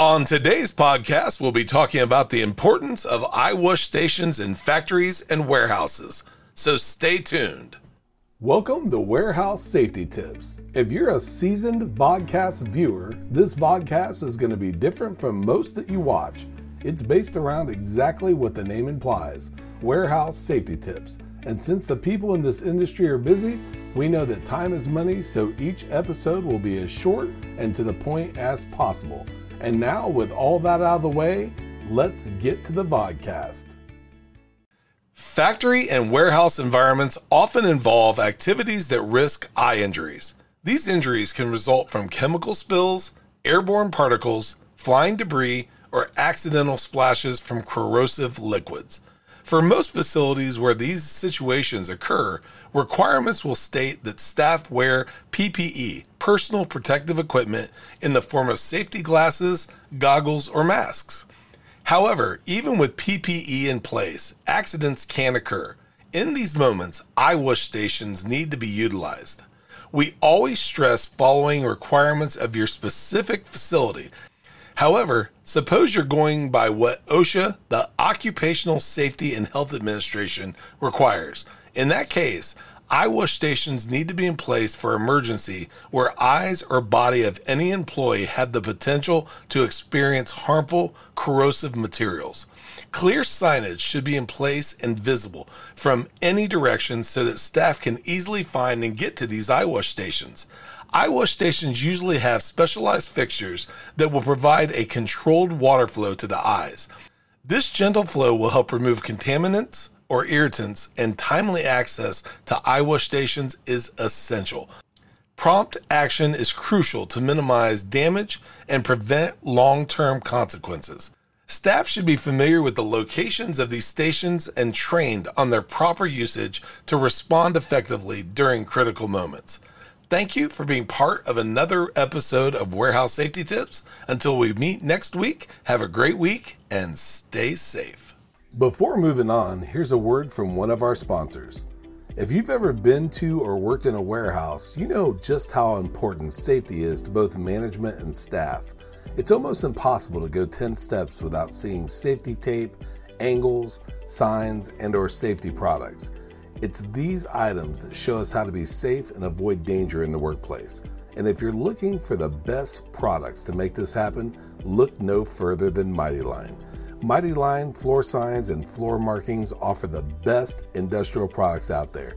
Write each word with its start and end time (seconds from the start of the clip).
On 0.00 0.24
today's 0.24 0.70
podcast, 0.70 1.40
we'll 1.40 1.50
be 1.50 1.64
talking 1.64 2.02
about 2.02 2.30
the 2.30 2.40
importance 2.40 3.04
of 3.04 3.26
eyewash 3.32 3.82
stations 3.82 4.38
in 4.38 4.54
factories 4.54 5.22
and 5.22 5.48
warehouses. 5.48 6.22
So 6.54 6.76
stay 6.76 7.16
tuned. 7.18 7.78
Welcome 8.38 8.92
to 8.92 9.00
Warehouse 9.00 9.60
Safety 9.60 10.06
Tips. 10.06 10.60
If 10.72 10.92
you're 10.92 11.16
a 11.16 11.18
seasoned 11.18 11.98
vodcast 11.98 12.68
viewer, 12.68 13.16
this 13.32 13.56
vodcast 13.56 14.22
is 14.22 14.36
going 14.36 14.52
to 14.52 14.56
be 14.56 14.70
different 14.70 15.18
from 15.18 15.44
most 15.44 15.74
that 15.74 15.90
you 15.90 15.98
watch. 15.98 16.46
It's 16.84 17.02
based 17.02 17.34
around 17.34 17.68
exactly 17.68 18.34
what 18.34 18.54
the 18.54 18.62
name 18.62 18.86
implies 18.86 19.50
warehouse 19.82 20.36
safety 20.36 20.76
tips. 20.76 21.18
And 21.42 21.60
since 21.60 21.88
the 21.88 21.96
people 21.96 22.36
in 22.36 22.42
this 22.42 22.62
industry 22.62 23.08
are 23.08 23.18
busy, 23.18 23.58
we 23.96 24.08
know 24.08 24.24
that 24.26 24.46
time 24.46 24.72
is 24.72 24.86
money, 24.86 25.24
so 25.24 25.52
each 25.58 25.86
episode 25.90 26.44
will 26.44 26.60
be 26.60 26.78
as 26.78 26.88
short 26.88 27.30
and 27.56 27.74
to 27.74 27.82
the 27.82 27.94
point 27.94 28.38
as 28.38 28.64
possible. 28.66 29.26
And 29.60 29.80
now, 29.80 30.08
with 30.08 30.30
all 30.30 30.58
that 30.60 30.80
out 30.80 30.96
of 30.96 31.02
the 31.02 31.08
way, 31.08 31.52
let's 31.90 32.28
get 32.40 32.64
to 32.64 32.72
the 32.72 32.84
vodcast. 32.84 33.74
Factory 35.14 35.90
and 35.90 36.12
warehouse 36.12 36.58
environments 36.58 37.18
often 37.30 37.64
involve 37.64 38.18
activities 38.20 38.88
that 38.88 39.02
risk 39.02 39.50
eye 39.56 39.76
injuries. 39.76 40.34
These 40.62 40.86
injuries 40.86 41.32
can 41.32 41.50
result 41.50 41.90
from 41.90 42.08
chemical 42.08 42.54
spills, 42.54 43.12
airborne 43.44 43.90
particles, 43.90 44.56
flying 44.76 45.16
debris, 45.16 45.68
or 45.90 46.10
accidental 46.16 46.78
splashes 46.78 47.40
from 47.40 47.62
corrosive 47.62 48.38
liquids. 48.38 49.00
For 49.48 49.62
most 49.62 49.92
facilities 49.92 50.58
where 50.58 50.74
these 50.74 51.02
situations 51.04 51.88
occur, 51.88 52.42
requirements 52.74 53.46
will 53.46 53.54
state 53.54 54.04
that 54.04 54.20
staff 54.20 54.70
wear 54.70 55.06
PPE, 55.32 56.04
personal 56.18 56.66
protective 56.66 57.18
equipment, 57.18 57.70
in 58.02 58.12
the 58.12 58.20
form 58.20 58.50
of 58.50 58.58
safety 58.58 59.00
glasses, 59.00 59.66
goggles, 59.96 60.50
or 60.50 60.64
masks. 60.64 61.24
However, 61.84 62.40
even 62.44 62.76
with 62.76 62.98
PPE 62.98 63.68
in 63.68 63.80
place, 63.80 64.34
accidents 64.46 65.06
can 65.06 65.34
occur. 65.34 65.76
In 66.12 66.34
these 66.34 66.54
moments, 66.54 67.02
eyewash 67.16 67.62
stations 67.62 68.26
need 68.26 68.50
to 68.50 68.58
be 68.58 68.68
utilized. 68.68 69.40
We 69.90 70.14
always 70.20 70.60
stress 70.60 71.06
following 71.06 71.64
requirements 71.64 72.36
of 72.36 72.54
your 72.54 72.66
specific 72.66 73.46
facility. 73.46 74.10
However, 74.78 75.30
suppose 75.42 75.92
you're 75.92 76.04
going 76.04 76.50
by 76.50 76.70
what 76.70 77.04
OSHA, 77.06 77.58
the 77.68 77.90
Occupational 77.98 78.78
Safety 78.78 79.34
and 79.34 79.48
Health 79.48 79.74
Administration, 79.74 80.54
requires. 80.80 81.44
In 81.74 81.88
that 81.88 82.10
case, 82.10 82.54
eyewash 82.88 83.32
stations 83.32 83.90
need 83.90 84.08
to 84.08 84.14
be 84.14 84.24
in 84.24 84.36
place 84.36 84.76
for 84.76 84.94
emergency 84.94 85.68
where 85.90 86.22
eyes 86.22 86.62
or 86.62 86.80
body 86.80 87.24
of 87.24 87.40
any 87.44 87.72
employee 87.72 88.26
have 88.26 88.52
the 88.52 88.60
potential 88.60 89.28
to 89.48 89.64
experience 89.64 90.30
harmful 90.30 90.94
corrosive 91.16 91.74
materials. 91.74 92.46
Clear 92.92 93.22
signage 93.22 93.80
should 93.80 94.04
be 94.04 94.16
in 94.16 94.26
place 94.26 94.76
and 94.80 94.96
visible 94.96 95.48
from 95.74 96.06
any 96.22 96.46
direction 96.46 97.02
so 97.02 97.24
that 97.24 97.38
staff 97.38 97.80
can 97.80 97.98
easily 98.04 98.44
find 98.44 98.84
and 98.84 98.96
get 98.96 99.16
to 99.16 99.26
these 99.26 99.50
eyewash 99.50 99.88
stations. 99.88 100.46
Eyewash 100.92 101.32
stations 101.32 101.84
usually 101.84 102.18
have 102.18 102.42
specialized 102.42 103.10
fixtures 103.10 103.66
that 103.96 104.10
will 104.10 104.22
provide 104.22 104.72
a 104.72 104.84
controlled 104.86 105.52
water 105.52 105.86
flow 105.86 106.14
to 106.14 106.26
the 106.26 106.46
eyes. 106.46 106.88
This 107.44 107.70
gentle 107.70 108.04
flow 108.04 108.34
will 108.34 108.50
help 108.50 108.72
remove 108.72 109.02
contaminants, 109.02 109.90
or 110.08 110.26
irritants, 110.26 110.88
and 110.96 111.18
timely 111.18 111.64
access 111.64 112.22
to 112.46 112.60
eyewash 112.64 113.04
stations 113.04 113.58
is 113.66 113.92
essential. 113.98 114.70
Prompt 115.36 115.76
action 115.90 116.34
is 116.34 116.52
crucial 116.52 117.06
to 117.06 117.20
minimize 117.20 117.82
damage 117.82 118.40
and 118.68 118.84
prevent 118.84 119.44
long 119.44 119.86
term 119.86 120.20
consequences. 120.20 121.10
Staff 121.46 121.86
should 121.86 122.04
be 122.04 122.16
familiar 122.16 122.60
with 122.60 122.74
the 122.74 122.84
locations 122.84 123.58
of 123.58 123.70
these 123.70 123.86
stations 123.86 124.48
and 124.48 124.74
trained 124.74 125.28
on 125.36 125.50
their 125.50 125.62
proper 125.62 126.06
usage 126.06 126.62
to 126.86 126.96
respond 126.96 127.56
effectively 127.56 128.22
during 128.22 128.64
critical 128.64 129.08
moments. 129.08 129.60
Thank 130.10 130.36
you 130.36 130.48
for 130.48 130.64
being 130.64 130.86
part 130.86 131.26
of 131.26 131.36
another 131.36 131.90
episode 131.94 132.54
of 132.54 132.72
Warehouse 132.72 133.12
Safety 133.12 133.44
Tips. 133.44 133.82
Until 134.08 134.38
we 134.38 134.54
meet 134.54 134.82
next 134.82 135.14
week, 135.14 135.48
have 135.64 135.82
a 135.82 135.86
great 135.86 136.16
week 136.16 136.56
and 136.70 136.98
stay 136.98 137.54
safe. 137.54 138.14
Before 138.56 138.96
moving 138.96 139.28
on, 139.28 139.60
here's 139.60 139.92
a 139.92 139.98
word 139.98 140.32
from 140.32 140.56
one 140.56 140.70
of 140.70 140.80
our 140.80 140.94
sponsors. 140.94 141.66
If 142.16 142.32
you've 142.32 142.48
ever 142.48 142.72
been 142.72 143.10
to 143.10 143.42
or 143.42 143.58
worked 143.58 143.84
in 143.84 143.96
a 143.96 144.00
warehouse, 144.00 144.74
you 144.78 144.88
know 144.88 145.12
just 145.12 145.50
how 145.50 145.76
important 145.76 146.32
safety 146.32 146.84
is 146.84 147.02
to 147.02 147.10
both 147.10 147.36
management 147.36 148.00
and 148.00 148.16
staff. 148.16 148.72
It's 149.18 149.30
almost 149.30 149.62
impossible 149.62 150.22
to 150.22 150.30
go 150.30 150.46
10 150.46 150.74
steps 150.74 151.20
without 151.20 151.52
seeing 151.52 151.86
safety 151.86 152.34
tape, 152.34 152.74
angles, 153.20 153.80
signs, 154.06 154.70
and 154.80 154.96
or 154.96 155.10
safety 155.10 155.50
products. 155.50 156.12
It's 156.60 156.80
these 156.92 157.24
items 157.26 157.82
that 157.82 157.94
show 157.94 158.18
us 158.18 158.32
how 158.32 158.42
to 158.42 158.50
be 158.50 158.64
safe 158.64 159.12
and 159.12 159.24
avoid 159.24 159.62
danger 159.62 160.02
in 160.02 160.10
the 160.10 160.18
workplace. 160.18 160.82
And 161.16 161.28
if 161.28 161.40
you're 161.40 161.52
looking 161.52 162.00
for 162.00 162.16
the 162.16 162.28
best 162.28 162.90
products 162.90 163.44
to 163.44 163.52
make 163.52 163.74
this 163.74 163.94
happen, 163.94 164.36
look 164.64 165.00
no 165.00 165.24
further 165.24 165.70
than 165.70 165.92
Mighty 165.92 166.20
Line. 166.20 166.56
Mighty 167.00 167.32
Line 167.32 167.72
floor 167.72 168.02
signs 168.02 168.50
and 168.50 168.68
floor 168.68 168.98
markings 168.98 169.52
offer 169.52 169.86
the 169.86 170.02
best 170.02 170.64
industrial 170.74 171.28
products 171.28 171.70
out 171.70 171.92
there. 171.92 172.16